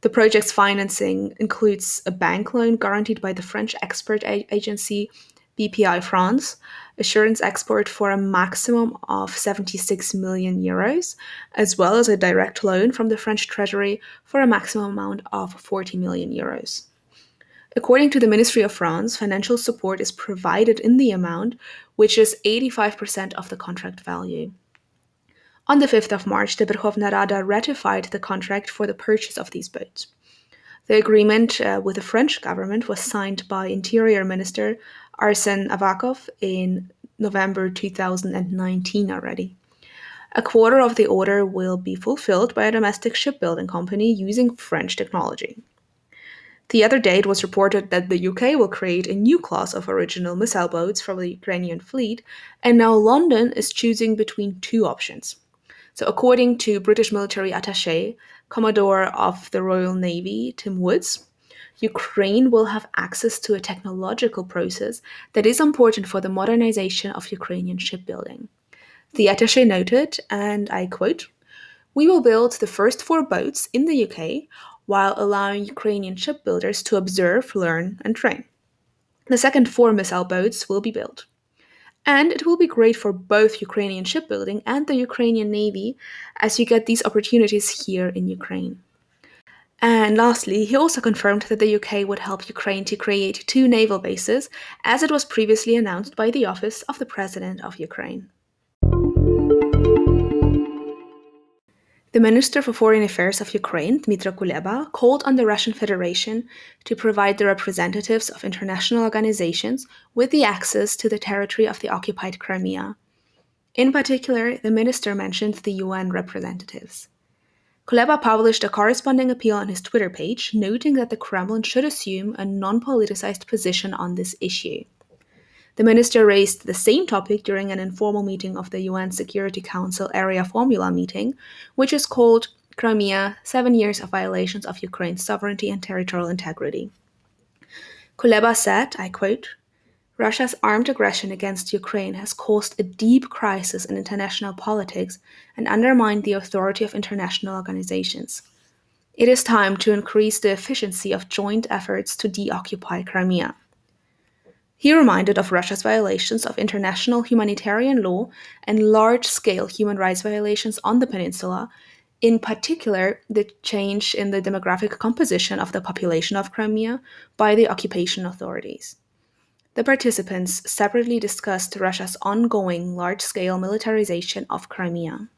The 0.00 0.10
project's 0.10 0.52
financing 0.52 1.34
includes 1.40 2.02
a 2.06 2.10
bank 2.10 2.54
loan 2.54 2.76
guaranteed 2.76 3.20
by 3.20 3.32
the 3.32 3.42
French 3.42 3.74
export 3.82 4.22
agency 4.24 5.10
BPI 5.58 6.04
France, 6.04 6.56
assurance 6.98 7.40
export 7.40 7.88
for 7.88 8.10
a 8.10 8.16
maximum 8.16 8.96
of 9.08 9.36
76 9.36 10.14
million 10.14 10.62
euros, 10.62 11.16
as 11.56 11.76
well 11.76 11.96
as 11.96 12.08
a 12.08 12.16
direct 12.16 12.62
loan 12.62 12.92
from 12.92 13.08
the 13.08 13.16
French 13.16 13.48
Treasury 13.48 14.00
for 14.22 14.40
a 14.40 14.46
maximum 14.46 14.92
amount 14.92 15.22
of 15.32 15.52
40 15.60 15.98
million 15.98 16.30
euros. 16.30 16.87
According 17.78 18.10
to 18.10 18.18
the 18.18 18.26
Ministry 18.26 18.62
of 18.62 18.72
Finance, 18.72 19.16
financial 19.16 19.56
support 19.56 20.00
is 20.00 20.10
provided 20.10 20.80
in 20.80 20.96
the 20.96 21.12
amount, 21.12 21.54
which 21.94 22.18
is 22.18 22.34
85% 22.44 23.34
of 23.34 23.50
the 23.50 23.56
contract 23.56 24.00
value. 24.00 24.50
On 25.68 25.78
the 25.78 25.86
5th 25.86 26.10
of 26.10 26.26
March, 26.26 26.56
the 26.56 26.66
Verkhovna 26.66 27.12
Rada 27.12 27.44
ratified 27.44 28.06
the 28.06 28.18
contract 28.18 28.68
for 28.68 28.88
the 28.88 28.94
purchase 28.94 29.38
of 29.38 29.52
these 29.52 29.68
boats. 29.68 30.08
The 30.88 30.96
agreement 30.96 31.60
uh, 31.60 31.80
with 31.84 31.94
the 31.94 32.02
French 32.02 32.40
government 32.40 32.88
was 32.88 32.98
signed 32.98 33.46
by 33.46 33.68
Interior 33.68 34.24
Minister 34.24 34.76
Arsène 35.20 35.68
Avakov 35.68 36.28
in 36.40 36.90
November 37.20 37.70
2019 37.70 39.08
already. 39.12 39.54
A 40.32 40.42
quarter 40.42 40.80
of 40.80 40.96
the 40.96 41.06
order 41.06 41.46
will 41.46 41.76
be 41.76 41.94
fulfilled 41.94 42.56
by 42.56 42.64
a 42.64 42.72
domestic 42.72 43.14
shipbuilding 43.14 43.68
company 43.68 44.12
using 44.12 44.56
French 44.56 44.96
technology. 44.96 45.62
The 46.70 46.84
other 46.84 46.98
day, 46.98 47.18
it 47.18 47.26
was 47.26 47.42
reported 47.42 47.90
that 47.90 48.10
the 48.10 48.28
UK 48.28 48.58
will 48.58 48.68
create 48.68 49.06
a 49.06 49.14
new 49.14 49.38
class 49.38 49.72
of 49.72 49.88
original 49.88 50.36
missile 50.36 50.68
boats 50.68 51.00
for 51.00 51.14
the 51.14 51.30
Ukrainian 51.30 51.80
fleet, 51.80 52.22
and 52.62 52.76
now 52.76 52.92
London 52.92 53.52
is 53.54 53.72
choosing 53.72 54.16
between 54.16 54.60
two 54.60 54.84
options. 54.84 55.36
So, 55.94 56.04
according 56.04 56.58
to 56.58 56.78
British 56.78 57.10
military 57.10 57.52
attaché, 57.52 58.16
Commodore 58.50 59.04
of 59.04 59.50
the 59.50 59.62
Royal 59.62 59.94
Navy, 59.94 60.54
Tim 60.58 60.80
Woods, 60.80 61.26
Ukraine 61.78 62.50
will 62.50 62.66
have 62.66 62.88
access 62.96 63.38
to 63.40 63.54
a 63.54 63.60
technological 63.60 64.44
process 64.44 65.00
that 65.32 65.46
is 65.46 65.60
important 65.60 66.06
for 66.06 66.20
the 66.20 66.28
modernization 66.28 67.12
of 67.12 67.32
Ukrainian 67.32 67.78
shipbuilding. 67.78 68.48
The 69.14 69.26
attaché 69.28 69.66
noted, 69.66 70.18
and 70.28 70.68
I 70.68 70.86
quote, 70.86 71.28
We 71.94 72.08
will 72.08 72.20
build 72.20 72.52
the 72.52 72.66
first 72.66 73.02
four 73.02 73.22
boats 73.22 73.70
in 73.72 73.86
the 73.86 74.04
UK 74.06 74.48
while 74.88 75.12
allowing 75.18 75.66
Ukrainian 75.66 76.16
shipbuilders 76.16 76.82
to 76.84 76.96
observe, 76.96 77.54
learn, 77.54 78.00
and 78.04 78.16
train. 78.16 78.44
The 79.26 79.36
second 79.36 79.68
four 79.68 79.92
missile 79.92 80.24
boats 80.24 80.66
will 80.66 80.80
be 80.80 80.90
built. 80.90 81.26
And 82.06 82.32
it 82.32 82.46
will 82.46 82.56
be 82.56 82.76
great 82.76 82.96
for 82.96 83.12
both 83.12 83.60
Ukrainian 83.60 84.04
shipbuilding 84.04 84.62
and 84.64 84.86
the 84.86 84.94
Ukrainian 85.08 85.50
Navy 85.50 85.98
as 86.38 86.58
you 86.58 86.64
get 86.64 86.86
these 86.86 87.04
opportunities 87.04 87.84
here 87.84 88.08
in 88.08 88.28
Ukraine. 88.28 88.82
And 89.80 90.16
lastly, 90.16 90.64
he 90.64 90.74
also 90.74 91.02
confirmed 91.02 91.42
that 91.42 91.58
the 91.58 91.74
UK 91.78 92.08
would 92.08 92.20
help 92.20 92.48
Ukraine 92.48 92.86
to 92.86 92.96
create 92.96 93.44
two 93.46 93.68
naval 93.68 93.98
bases, 93.98 94.48
as 94.84 95.02
it 95.02 95.10
was 95.10 95.34
previously 95.36 95.76
announced 95.76 96.16
by 96.16 96.30
the 96.30 96.46
Office 96.46 96.80
of 96.90 96.98
the 96.98 97.12
President 97.14 97.62
of 97.62 97.78
Ukraine. 97.78 98.30
The 102.18 102.22
Minister 102.22 102.62
for 102.62 102.72
Foreign 102.72 103.04
Affairs 103.04 103.40
of 103.40 103.54
Ukraine, 103.54 104.00
Dmytro 104.00 104.32
Kuleba, 104.32 104.90
called 104.90 105.22
on 105.22 105.36
the 105.36 105.46
Russian 105.46 105.72
Federation 105.72 106.48
to 106.82 106.96
provide 106.96 107.38
the 107.38 107.46
representatives 107.46 108.28
of 108.28 108.42
international 108.42 109.04
organizations 109.04 109.86
with 110.16 110.32
the 110.32 110.42
access 110.42 110.96
to 110.96 111.08
the 111.08 111.20
territory 111.20 111.68
of 111.68 111.78
the 111.78 111.88
occupied 111.88 112.40
Crimea. 112.40 112.96
In 113.76 113.92
particular, 113.92 114.58
the 114.58 114.72
minister 114.72 115.14
mentioned 115.14 115.54
the 115.62 115.74
UN 115.74 116.10
representatives. 116.10 117.06
Kuleba 117.86 118.20
published 118.20 118.64
a 118.64 118.68
corresponding 118.68 119.30
appeal 119.30 119.54
on 119.54 119.68
his 119.68 119.80
Twitter 119.80 120.10
page, 120.10 120.50
noting 120.52 120.94
that 120.94 121.10
the 121.10 121.16
Kremlin 121.16 121.62
should 121.62 121.84
assume 121.84 122.34
a 122.36 122.44
non 122.44 122.80
politicized 122.80 123.46
position 123.46 123.94
on 123.94 124.16
this 124.16 124.34
issue. 124.40 124.82
The 125.78 125.84
minister 125.84 126.26
raised 126.26 126.66
the 126.66 126.74
same 126.74 127.06
topic 127.06 127.44
during 127.44 127.70
an 127.70 127.78
informal 127.78 128.24
meeting 128.24 128.56
of 128.56 128.70
the 128.70 128.80
UN 128.90 129.12
Security 129.12 129.60
Council 129.60 130.10
Arria 130.12 130.44
Formula 130.44 130.90
meeting, 130.90 131.34
which 131.76 131.92
is 131.92 132.04
called 132.04 132.48
Crimea 132.76 133.36
Seven 133.44 133.76
Years 133.76 134.00
of 134.00 134.10
Violations 134.10 134.66
of 134.66 134.82
Ukraine's 134.82 135.24
Sovereignty 135.24 135.70
and 135.70 135.80
Territorial 135.80 136.30
Integrity. 136.30 136.90
Kuleba 138.18 138.56
said, 138.56 138.96
I 138.98 139.08
quote, 139.08 139.50
Russia's 140.16 140.56
armed 140.64 140.88
aggression 140.88 141.30
against 141.30 141.72
Ukraine 141.72 142.14
has 142.14 142.34
caused 142.34 142.74
a 142.80 142.82
deep 142.82 143.30
crisis 143.30 143.84
in 143.84 143.96
international 143.96 144.54
politics 144.54 145.20
and 145.56 145.68
undermined 145.68 146.24
the 146.24 146.32
authority 146.32 146.84
of 146.84 146.92
international 146.92 147.54
organizations. 147.54 148.42
It 149.14 149.28
is 149.28 149.44
time 149.44 149.76
to 149.76 149.92
increase 149.92 150.40
the 150.40 150.50
efficiency 150.50 151.12
of 151.12 151.28
joint 151.28 151.68
efforts 151.70 152.16
to 152.16 152.26
deoccupy 152.26 153.04
Crimea. 153.04 153.54
He 154.80 154.94
reminded 154.94 155.38
of 155.38 155.50
Russia's 155.50 155.82
violations 155.82 156.46
of 156.46 156.56
international 156.56 157.22
humanitarian 157.22 158.00
law 158.00 158.30
and 158.62 158.92
large 158.92 159.26
scale 159.26 159.66
human 159.66 159.96
rights 159.96 160.22
violations 160.22 160.78
on 160.84 161.00
the 161.00 161.06
peninsula, 161.06 161.68
in 162.20 162.38
particular, 162.38 163.20
the 163.28 163.50
change 163.62 164.14
in 164.14 164.30
the 164.30 164.40
demographic 164.40 164.90
composition 164.98 165.58
of 165.58 165.72
the 165.72 165.80
population 165.80 166.36
of 166.36 166.52
Crimea 166.52 167.00
by 167.36 167.56
the 167.56 167.68
occupation 167.68 168.24
authorities. 168.24 168.96
The 169.74 169.82
participants 169.82 170.68
separately 170.70 171.18
discussed 171.18 171.76
Russia's 171.76 172.16
ongoing 172.22 172.94
large 172.94 173.20
scale 173.20 173.58
militarization 173.58 174.46
of 174.48 174.68
Crimea. 174.68 175.28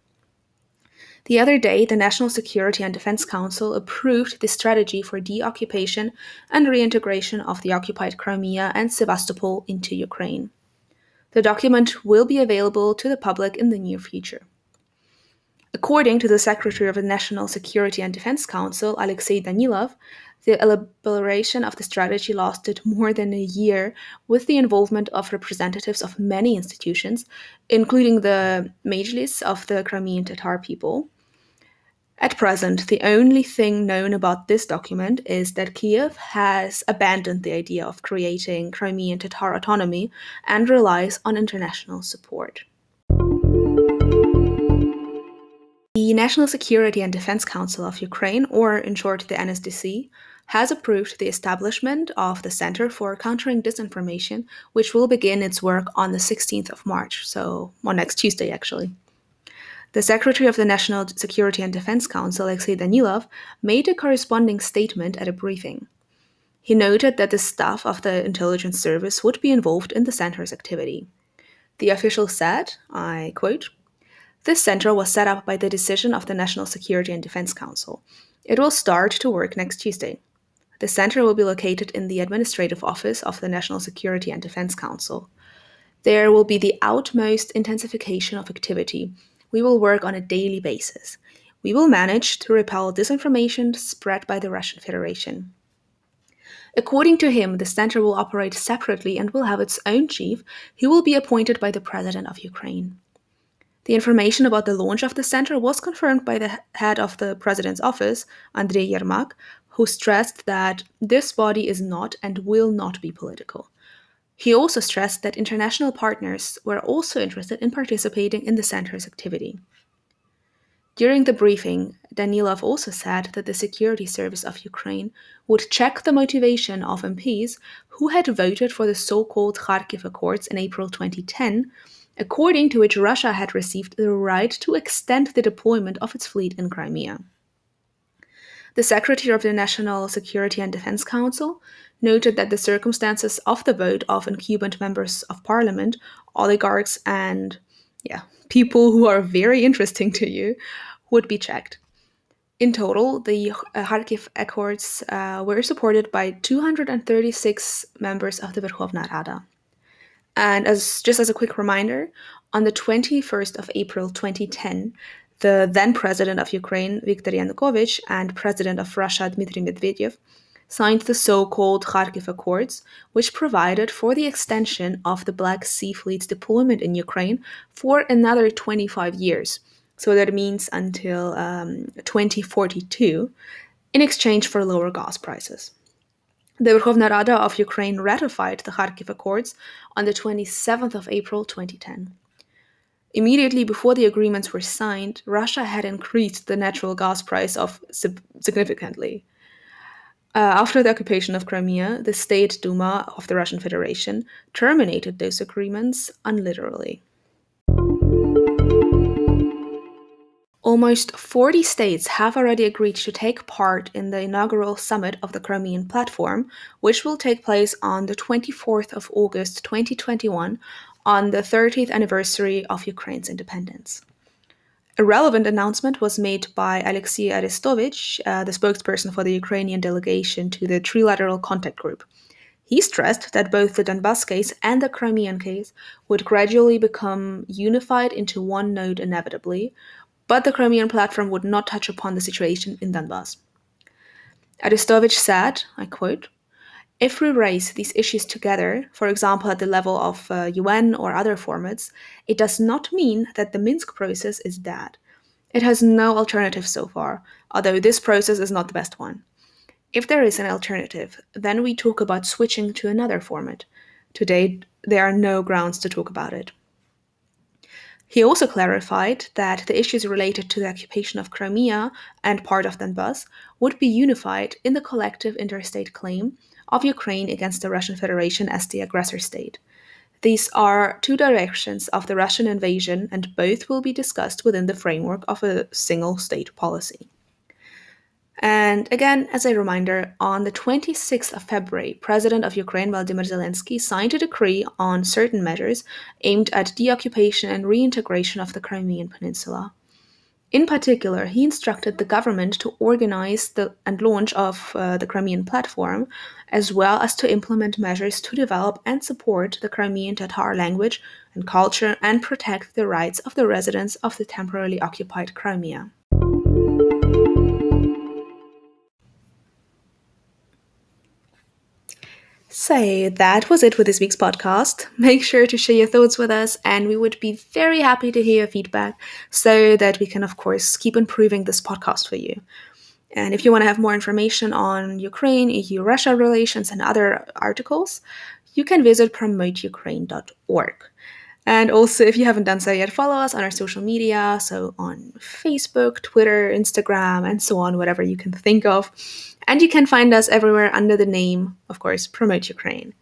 The 1.24 1.38
other 1.38 1.58
day, 1.58 1.84
the 1.84 1.96
National 1.96 2.30
Security 2.30 2.82
and 2.82 2.94
Defense 2.94 3.24
Council 3.24 3.74
approved 3.74 4.40
the 4.40 4.48
strategy 4.48 5.02
for 5.02 5.20
deoccupation 5.20 6.12
and 6.50 6.68
reintegration 6.68 7.40
of 7.40 7.60
the 7.62 7.72
occupied 7.72 8.16
Crimea 8.16 8.72
and 8.74 8.92
Sevastopol 8.92 9.64
into 9.68 9.94
Ukraine. 9.94 10.50
The 11.32 11.42
document 11.42 12.04
will 12.04 12.24
be 12.24 12.38
available 12.38 12.94
to 12.94 13.08
the 13.08 13.16
public 13.16 13.56
in 13.56 13.68
the 13.68 13.78
near 13.78 13.98
future. 13.98 14.42
According 15.72 16.18
to 16.20 16.28
the 16.28 16.38
Secretary 16.38 16.90
of 16.90 16.96
the 16.96 17.02
National 17.02 17.46
Security 17.46 18.02
and 18.02 18.12
Defense 18.12 18.44
Council, 18.44 18.96
Alexei 18.98 19.40
Danilov, 19.40 19.94
the 20.50 20.60
elaboration 20.60 21.62
of 21.62 21.76
the 21.76 21.84
strategy 21.84 22.32
lasted 22.32 22.80
more 22.84 23.12
than 23.12 23.32
a 23.32 23.40
year 23.40 23.94
with 24.26 24.46
the 24.46 24.56
involvement 24.56 25.08
of 25.10 25.32
representatives 25.32 26.02
of 26.02 26.18
many 26.18 26.56
institutions, 26.56 27.24
including 27.68 28.22
the 28.22 28.72
Majlis 28.84 29.42
of 29.42 29.64
the 29.68 29.84
Crimean 29.84 30.24
Tatar 30.24 30.58
people. 30.58 31.08
At 32.18 32.36
present, 32.36 32.88
the 32.88 33.00
only 33.02 33.44
thing 33.44 33.86
known 33.86 34.12
about 34.12 34.48
this 34.48 34.66
document 34.66 35.20
is 35.24 35.54
that 35.54 35.74
Kiev 35.74 36.16
has 36.16 36.82
abandoned 36.88 37.44
the 37.44 37.52
idea 37.52 37.86
of 37.86 38.02
creating 38.02 38.72
Crimean 38.72 39.20
Tatar 39.20 39.54
autonomy 39.54 40.10
and 40.48 40.68
relies 40.68 41.20
on 41.24 41.36
international 41.36 42.02
support. 42.02 42.64
The 45.94 46.12
National 46.14 46.48
Security 46.48 47.02
and 47.02 47.12
Defense 47.12 47.44
Council 47.44 47.84
of 47.84 48.02
Ukraine, 48.02 48.46
or 48.46 48.78
in 48.78 48.96
short 48.96 49.28
the 49.28 49.36
NSDC, 49.36 50.10
has 50.50 50.72
approved 50.72 51.16
the 51.20 51.28
establishment 51.28 52.10
of 52.16 52.42
the 52.42 52.50
Center 52.50 52.90
for 52.90 53.14
Countering 53.14 53.62
Disinformation, 53.62 54.46
which 54.72 54.92
will 54.92 55.06
begin 55.06 55.44
its 55.44 55.62
work 55.62 55.86
on 55.94 56.10
the 56.10 56.18
16th 56.18 56.70
of 56.70 56.84
March, 56.84 57.24
so 57.24 57.72
on 57.84 57.94
next 57.94 58.16
Tuesday 58.16 58.50
actually. 58.50 58.90
The 59.92 60.02
Secretary 60.02 60.48
of 60.48 60.56
the 60.56 60.64
National 60.64 61.06
Security 61.06 61.62
and 61.62 61.72
Defense 61.72 62.08
Council, 62.08 62.46
Alexei 62.46 62.74
Danilov, 62.74 63.28
made 63.62 63.86
a 63.86 63.94
corresponding 63.94 64.58
statement 64.58 65.16
at 65.18 65.28
a 65.28 65.32
briefing. 65.32 65.86
He 66.60 66.74
noted 66.74 67.16
that 67.16 67.30
the 67.30 67.38
staff 67.38 67.86
of 67.86 68.02
the 68.02 68.24
intelligence 68.24 68.80
service 68.80 69.22
would 69.22 69.40
be 69.40 69.52
involved 69.52 69.92
in 69.92 70.02
the 70.02 70.10
center's 70.10 70.52
activity. 70.52 71.06
The 71.78 71.90
official 71.90 72.26
said, 72.26 72.74
I 72.90 73.32
quote, 73.36 73.70
this 74.42 74.60
center 74.60 74.92
was 74.92 75.12
set 75.12 75.28
up 75.28 75.46
by 75.46 75.56
the 75.56 75.70
decision 75.70 76.12
of 76.12 76.26
the 76.26 76.34
National 76.34 76.66
Security 76.66 77.12
and 77.12 77.22
Defense 77.22 77.54
Council. 77.54 78.02
It 78.44 78.58
will 78.58 78.72
start 78.72 79.12
to 79.12 79.30
work 79.30 79.56
next 79.56 79.76
Tuesday. 79.76 80.18
The 80.80 80.88
center 80.88 81.22
will 81.22 81.34
be 81.34 81.44
located 81.44 81.90
in 81.92 82.08
the 82.08 82.20
administrative 82.20 82.82
office 82.82 83.22
of 83.22 83.40
the 83.40 83.48
National 83.48 83.80
Security 83.80 84.30
and 84.32 84.42
Defense 84.42 84.74
Council. 84.74 85.28
There 86.02 86.32
will 86.32 86.44
be 86.44 86.56
the 86.56 86.78
utmost 86.80 87.50
intensification 87.52 88.38
of 88.38 88.48
activity. 88.48 89.12
We 89.52 89.60
will 89.60 89.78
work 89.78 90.04
on 90.04 90.14
a 90.14 90.22
daily 90.22 90.58
basis. 90.58 91.18
We 91.62 91.74
will 91.74 91.86
manage 91.86 92.38
to 92.40 92.54
repel 92.54 92.94
disinformation 92.94 93.76
spread 93.76 94.26
by 94.26 94.38
the 94.38 94.48
Russian 94.48 94.80
Federation. 94.80 95.52
According 96.76 97.18
to 97.18 97.30
him, 97.30 97.58
the 97.58 97.66
center 97.66 98.00
will 98.00 98.14
operate 98.14 98.54
separately 98.54 99.18
and 99.18 99.30
will 99.32 99.42
have 99.42 99.60
its 99.60 99.78
own 99.84 100.08
chief, 100.08 100.42
who 100.80 100.88
will 100.88 101.02
be 101.02 101.14
appointed 101.14 101.60
by 101.60 101.70
the 101.70 101.80
President 101.80 102.26
of 102.26 102.38
Ukraine. 102.38 102.98
The 103.84 103.94
information 103.94 104.46
about 104.46 104.66
the 104.66 104.74
launch 104.74 105.02
of 105.02 105.14
the 105.14 105.22
center 105.22 105.58
was 105.58 105.80
confirmed 105.80 106.24
by 106.24 106.38
the 106.38 106.60
head 106.74 107.00
of 107.00 107.16
the 107.16 107.34
president's 107.34 107.80
office, 107.80 108.24
Andrei 108.54 108.86
Yermak, 108.86 109.32
who 109.80 109.86
stressed 109.86 110.44
that 110.44 110.82
this 111.00 111.32
body 111.32 111.66
is 111.66 111.80
not 111.80 112.14
and 112.22 112.44
will 112.44 112.70
not 112.70 113.00
be 113.00 113.10
political. 113.10 113.70
He 114.36 114.54
also 114.54 114.78
stressed 114.78 115.22
that 115.22 115.38
international 115.38 115.90
partners 115.90 116.58
were 116.66 116.80
also 116.80 117.18
interested 117.18 117.58
in 117.60 117.70
participating 117.70 118.44
in 118.44 118.56
the 118.56 118.62
center's 118.62 119.06
activity. 119.06 119.58
During 120.96 121.24
the 121.24 121.32
briefing, 121.32 121.96
Danilov 122.14 122.62
also 122.62 122.90
said 122.90 123.30
that 123.32 123.46
the 123.46 123.54
Security 123.54 124.04
Service 124.04 124.44
of 124.44 124.66
Ukraine 124.66 125.12
would 125.48 125.70
check 125.70 126.02
the 126.02 126.12
motivation 126.12 126.82
of 126.82 127.00
MPs 127.00 127.56
who 127.88 128.08
had 128.08 128.26
voted 128.26 128.74
for 128.74 128.86
the 128.86 128.94
so 128.94 129.24
called 129.24 129.56
Kharkiv 129.56 130.04
Accords 130.04 130.46
in 130.48 130.58
April 130.58 130.90
2010, 130.90 131.72
according 132.18 132.68
to 132.68 132.80
which 132.80 132.98
Russia 132.98 133.32
had 133.32 133.54
received 133.54 133.96
the 133.96 134.12
right 134.12 134.50
to 134.60 134.74
extend 134.74 135.28
the 135.28 135.48
deployment 135.50 135.96
of 136.02 136.14
its 136.14 136.26
fleet 136.26 136.54
in 136.58 136.68
Crimea. 136.68 137.20
The 138.74 138.82
Secretary 138.82 139.34
of 139.34 139.42
the 139.42 139.52
National 139.52 140.08
Security 140.08 140.60
and 140.60 140.72
Defense 140.72 141.04
Council 141.04 141.62
noted 142.02 142.36
that 142.36 142.50
the 142.50 142.58
circumstances 142.58 143.38
of 143.46 143.64
the 143.64 143.74
vote 143.74 144.04
of 144.08 144.28
incumbent 144.28 144.80
members 144.80 145.22
of 145.24 145.42
parliament, 145.44 145.96
oligarchs, 146.34 146.98
and 147.04 147.58
yeah, 148.04 148.22
people 148.48 148.92
who 148.92 149.06
are 149.06 149.20
very 149.20 149.64
interesting 149.64 150.12
to 150.12 150.28
you 150.28 150.56
would 151.10 151.28
be 151.28 151.38
checked. 151.38 151.78
In 152.58 152.72
total, 152.72 153.20
the 153.20 153.52
uh, 153.52 153.84
Kharkiv 153.84 154.28
Accords 154.36 155.02
uh, 155.08 155.42
were 155.46 155.62
supported 155.62 156.12
by 156.12 156.32
236 156.32 157.86
members 157.98 158.38
of 158.38 158.52
the 158.52 158.60
Verkhovna 158.60 159.10
Rada. 159.10 159.44
And 160.36 160.66
as 160.66 161.02
just 161.02 161.20
as 161.20 161.30
a 161.30 161.34
quick 161.34 161.58
reminder, 161.58 162.12
on 162.52 162.64
the 162.64 162.72
21st 162.72 163.58
of 163.58 163.70
April 163.74 164.10
2010, 164.10 164.92
the 165.40 165.68
then 165.70 165.92
president 165.92 166.38
of 166.40 166.52
Ukraine, 166.52 167.00
Viktor 167.04 167.32
Yanukovych, 167.32 168.00
and 168.08 168.34
president 168.34 168.78
of 168.78 168.96
Russia, 168.96 169.30
Dmitry 169.30 169.62
Medvedev, 169.62 170.16
signed 170.68 171.02
the 171.02 171.14
so 171.14 171.44
called 171.46 171.84
Kharkiv 171.84 172.28
Accords, 172.28 172.82
which 173.12 173.34
provided 173.34 173.90
for 173.90 174.14
the 174.14 174.26
extension 174.26 175.00
of 175.04 175.24
the 175.24 175.32
Black 175.32 175.64
Sea 175.64 175.92
Fleet's 175.92 176.26
deployment 176.26 176.80
in 176.80 176.94
Ukraine 176.94 177.44
for 177.72 178.04
another 178.08 178.50
25 178.50 179.14
years. 179.16 179.60
So 179.96 180.14
that 180.14 180.32
means 180.32 180.70
until 180.72 181.34
um, 181.34 181.92
2042, 182.04 183.30
in 183.92 184.00
exchange 184.00 184.46
for 184.46 184.64
lower 184.64 184.90
gas 184.90 185.16
prices. 185.18 185.72
The 186.58 186.70
Verkhovna 186.70 187.10
Rada 187.10 187.36
of 187.36 187.58
Ukraine 187.58 188.00
ratified 188.00 188.60
the 188.60 188.70
Kharkiv 188.70 189.08
Accords 189.08 189.54
on 189.96 190.04
the 190.04 190.12
27th 190.12 190.94
of 190.94 191.08
April 191.10 191.44
2010. 191.44 192.12
Immediately 193.12 193.64
before 193.64 193.94
the 193.94 194.04
agreements 194.04 194.52
were 194.52 194.60
signed, 194.60 195.22
Russia 195.26 195.64
had 195.64 195.84
increased 195.84 196.46
the 196.46 196.56
natural 196.56 196.94
gas 196.94 197.22
price 197.22 197.56
of 197.56 197.80
significantly. 197.90 199.24
Uh, 200.32 200.38
after 200.38 200.80
the 200.80 200.90
occupation 200.90 201.34
of 201.34 201.44
Crimea, 201.44 202.02
the 202.02 202.12
State 202.12 202.58
Duma 202.62 203.12
of 203.16 203.26
the 203.26 203.34
Russian 203.34 203.58
Federation 203.58 204.24
terminated 204.54 205.18
those 205.18 205.40
agreements 205.40 206.12
unilaterally. 206.24 207.00
Almost 210.62 211.16
40 211.16 211.64
states 211.64 212.06
have 212.06 212.36
already 212.36 212.64
agreed 212.64 212.94
to 212.96 213.10
take 213.10 213.46
part 213.46 213.90
in 213.92 214.10
the 214.10 214.20
inaugural 214.20 214.76
summit 214.76 215.16
of 215.20 215.32
the 215.32 215.40
Crimean 215.40 215.88
Platform, 215.88 216.48
which 216.78 217.04
will 217.04 217.16
take 217.16 217.44
place 217.44 217.74
on 217.82 218.06
the 218.06 218.14
24th 218.14 218.92
of 218.92 219.10
August 219.12 219.64
2021 219.64 220.60
on 221.06 221.30
the 221.30 221.42
30th 221.42 221.90
anniversary 221.90 222.64
of 222.66 222.86
Ukraine's 222.86 223.28
independence. 223.28 224.02
A 224.98 225.04
relevant 225.04 225.46
announcement 225.46 226.00
was 226.00 226.18
made 226.18 226.48
by 226.54 226.80
Alexei 226.80 227.30
Arestovich, 227.30 228.20
uh, 228.26 228.44
the 228.44 228.52
spokesperson 228.52 229.14
for 229.14 229.24
the 229.24 229.32
Ukrainian 229.32 229.80
delegation 229.80 230.50
to 230.50 230.66
the 230.66 230.80
Trilateral 230.80 231.40
Contact 231.40 231.76
Group. 231.76 232.04
He 232.64 232.80
stressed 232.80 233.32
that 233.32 233.50
both 233.50 233.74
the 233.74 233.84
Donbass 233.84 234.26
case 234.26 234.52
and 234.62 234.80
the 234.80 234.88
Crimean 234.88 235.38
case 235.38 235.72
would 236.08 236.24
gradually 236.24 236.78
become 236.78 237.46
unified 237.48 238.12
into 238.12 238.42
one 238.42 238.74
node 238.74 239.00
inevitably, 239.00 239.72
but 240.28 240.44
the 240.44 240.52
Crimean 240.52 240.88
platform 240.88 241.30
would 241.30 241.44
not 241.44 241.66
touch 241.66 241.88
upon 241.88 242.14
the 242.14 242.20
situation 242.20 242.78
in 242.80 242.92
Donbass. 242.92 243.38
Arestovich 244.62 245.18
said, 245.18 245.64
I 245.76 245.86
quote, 245.86 246.28
if 247.00 247.22
we 247.22 247.30
raise 247.30 247.72
these 247.72 247.92
issues 247.96 248.26
together, 248.26 248.86
for 248.92 249.08
example, 249.08 249.50
at 249.50 249.58
the 249.58 249.66
level 249.66 249.96
of 249.96 250.30
uh, 250.30 250.50
UN 250.52 250.94
or 250.94 251.14
other 251.14 251.34
formats, 251.34 251.90
it 252.26 252.36
does 252.36 252.60
not 252.60 252.92
mean 252.92 253.26
that 253.36 253.52
the 253.52 253.58
Minsk 253.58 253.94
process 253.94 254.38
is 254.40 254.58
dead. 254.58 254.98
It 255.54 255.62
has 255.62 255.82
no 255.82 256.18
alternative 256.18 256.68
so 256.68 256.86
far, 256.86 257.22
although 257.52 257.80
this 257.80 257.98
process 257.98 258.38
is 258.38 258.50
not 258.50 258.68
the 258.68 258.74
best 258.74 258.98
one. 258.98 259.24
If 259.94 260.06
there 260.06 260.22
is 260.22 260.38
an 260.38 260.46
alternative, 260.46 261.18
then 261.32 261.62
we 261.62 261.74
talk 261.74 262.02
about 262.02 262.26
switching 262.26 262.74
to 262.74 262.88
another 262.88 263.18
format. 263.18 263.64
Today, 264.12 264.60
there 264.84 265.04
are 265.04 265.12
no 265.12 265.42
grounds 265.42 265.78
to 265.78 265.88
talk 265.88 266.10
about 266.10 266.34
it. 266.34 266.52
He 268.06 268.22
also 268.22 268.46
clarified 268.46 269.26
that 269.36 269.64
the 269.66 269.78
issues 269.78 270.06
related 270.06 270.50
to 270.50 270.60
the 270.60 270.68
occupation 270.68 271.18
of 271.18 271.30
Crimea 271.30 271.92
and 272.22 272.44
part 272.44 272.66
of 272.66 272.76
Donbass 272.76 273.26
would 273.58 273.78
be 273.78 273.86
unified 273.86 274.56
in 274.64 274.74
the 274.74 274.80
collective 274.80 275.36
interstate 275.36 275.92
claim 275.92 276.36
of 276.70 276.84
Ukraine 276.84 277.28
against 277.28 277.62
the 277.62 277.70
Russian 277.70 277.96
Federation 277.96 278.48
as 278.48 278.66
the 278.66 278.80
aggressor 278.80 279.18
state. 279.18 279.58
These 280.22 280.50
are 280.50 280.98
two 281.00 281.16
directions 281.16 281.88
of 281.88 282.06
the 282.06 282.16
Russian 282.16 282.46
invasion, 282.46 283.08
and 283.10 283.34
both 283.36 283.68
will 283.68 283.80
be 283.80 283.92
discussed 283.92 284.44
within 284.44 284.66
the 284.66 284.74
framework 284.74 285.24
of 285.28 285.42
a 285.42 285.66
single 285.74 286.18
state 286.18 286.54
policy. 286.56 287.08
And 288.42 288.88
again, 288.90 289.28
as 289.32 289.44
a 289.44 289.56
reminder, 289.56 290.14
on 290.18 290.44
the 290.44 290.52
26th 290.52 291.32
of 291.34 291.42
February, 291.42 291.98
President 292.00 292.44
of 292.44 292.56
Ukraine 292.56 292.90
Volodymyr 292.90 293.28
Zelensky 293.28 293.78
signed 293.78 294.14
a 294.14 294.18
decree 294.18 294.64
on 294.78 295.04
certain 295.04 295.44
measures 295.44 295.84
aimed 296.24 296.48
at 296.54 296.74
deoccupation 296.74 297.50
and 297.50 297.66
reintegration 297.66 298.40
of 298.40 298.54
the 298.54 298.60
Crimean 298.60 299.08
Peninsula. 299.08 299.74
In 300.52 300.66
particular, 300.66 301.26
he 301.26 301.44
instructed 301.44 301.98
the 301.98 302.04
government 302.04 302.54
to 302.54 302.74
organize 302.80 303.50
the 303.50 303.72
and 303.86 304.02
launch 304.02 304.32
of 304.32 304.72
uh, 304.74 304.98
the 304.98 305.06
Crimean 305.06 305.44
platform, 305.44 306.08
as 306.48 306.72
well 306.72 306.98
as 307.00 307.14
to 307.16 307.30
implement 307.30 307.78
measures 307.78 308.20
to 308.22 308.34
develop 308.34 308.80
and 308.84 309.04
support 309.04 309.58
the 309.62 309.68
Crimean 309.68 310.16
Tatar 310.16 310.56
language 310.56 311.00
and 311.34 311.46
culture 311.46 311.96
and 312.02 312.20
protect 312.20 312.74
the 312.74 312.88
rights 312.88 313.20
of 313.20 313.36
the 313.36 313.46
residents 313.46 313.94
of 313.96 314.16
the 314.16 314.24
temporarily 314.24 314.80
occupied 314.80 315.34
Crimea. 315.34 315.92
So 322.60 323.08
that 323.08 323.48
was 323.48 323.62
it 323.62 323.74
for 323.74 323.84
this 323.84 324.00
week's 324.00 324.16
podcast. 324.16 324.86
Make 324.98 325.24
sure 325.24 325.46
to 325.46 325.56
share 325.56 325.76
your 325.76 325.86
thoughts 325.86 326.18
with 326.18 326.30
us, 326.30 326.58
and 326.62 326.88
we 326.88 326.96
would 326.98 327.18
be 327.18 327.32
very 327.32 327.80
happy 327.80 328.12
to 328.12 328.22
hear 328.22 328.40
your 328.40 328.48
feedback 328.48 329.00
so 329.30 329.78
that 329.78 329.98
we 329.98 330.04
can, 330.04 330.22
of 330.22 330.36
course, 330.36 330.76
keep 330.76 330.94
improving 330.94 331.44
this 331.44 331.58
podcast 331.58 332.06
for 332.06 332.16
you. 332.16 332.38
And 333.12 333.32
if 333.32 333.46
you 333.46 333.50
want 333.50 333.62
to 333.62 333.66
have 333.66 333.78
more 333.78 333.94
information 333.94 334.52
on 334.52 334.98
Ukraine, 334.98 335.48
EU 335.48 335.80
Russia 335.80 336.14
relations, 336.14 336.70
and 336.70 336.82
other 336.82 337.26
articles, 337.36 338.02
you 338.52 338.64
can 338.66 338.84
visit 338.84 339.14
promoteukraine.org. 339.14 340.89
And 341.46 341.70
also, 341.70 342.04
if 342.04 342.16
you 342.16 342.24
haven't 342.24 342.44
done 342.44 342.60
so 342.60 342.70
yet, 342.70 342.92
follow 342.92 343.14
us 343.14 343.34
on 343.34 343.42
our 343.42 343.50
social 343.50 343.82
media. 343.82 344.38
So 344.40 344.74
on 344.78 345.12
Facebook, 345.18 346.02
Twitter, 346.02 346.50
Instagram, 346.50 347.28
and 347.28 347.42
so 347.42 347.58
on, 347.58 347.78
whatever 347.78 348.02
you 348.02 348.16
can 348.16 348.32
think 348.32 348.66
of. 348.66 348.90
And 349.48 349.62
you 349.62 349.68
can 349.68 349.86
find 349.86 350.12
us 350.12 350.28
everywhere 350.28 350.74
under 350.74 350.96
the 350.96 351.06
name, 351.06 351.56
of 351.68 351.78
course, 351.78 352.06
Promote 352.06 352.48
Ukraine. 352.48 352.94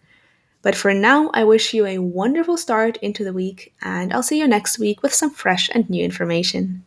But 0.62 0.74
for 0.74 0.92
now, 0.92 1.30
I 1.34 1.44
wish 1.44 1.74
you 1.74 1.86
a 1.86 1.98
wonderful 1.98 2.56
start 2.56 2.96
into 2.98 3.22
the 3.24 3.32
week, 3.32 3.74
and 3.82 4.12
I'll 4.12 4.22
see 4.22 4.38
you 4.38 4.48
next 4.48 4.78
week 4.78 5.02
with 5.02 5.14
some 5.14 5.30
fresh 5.30 5.70
and 5.72 5.88
new 5.88 6.04
information. 6.04 6.84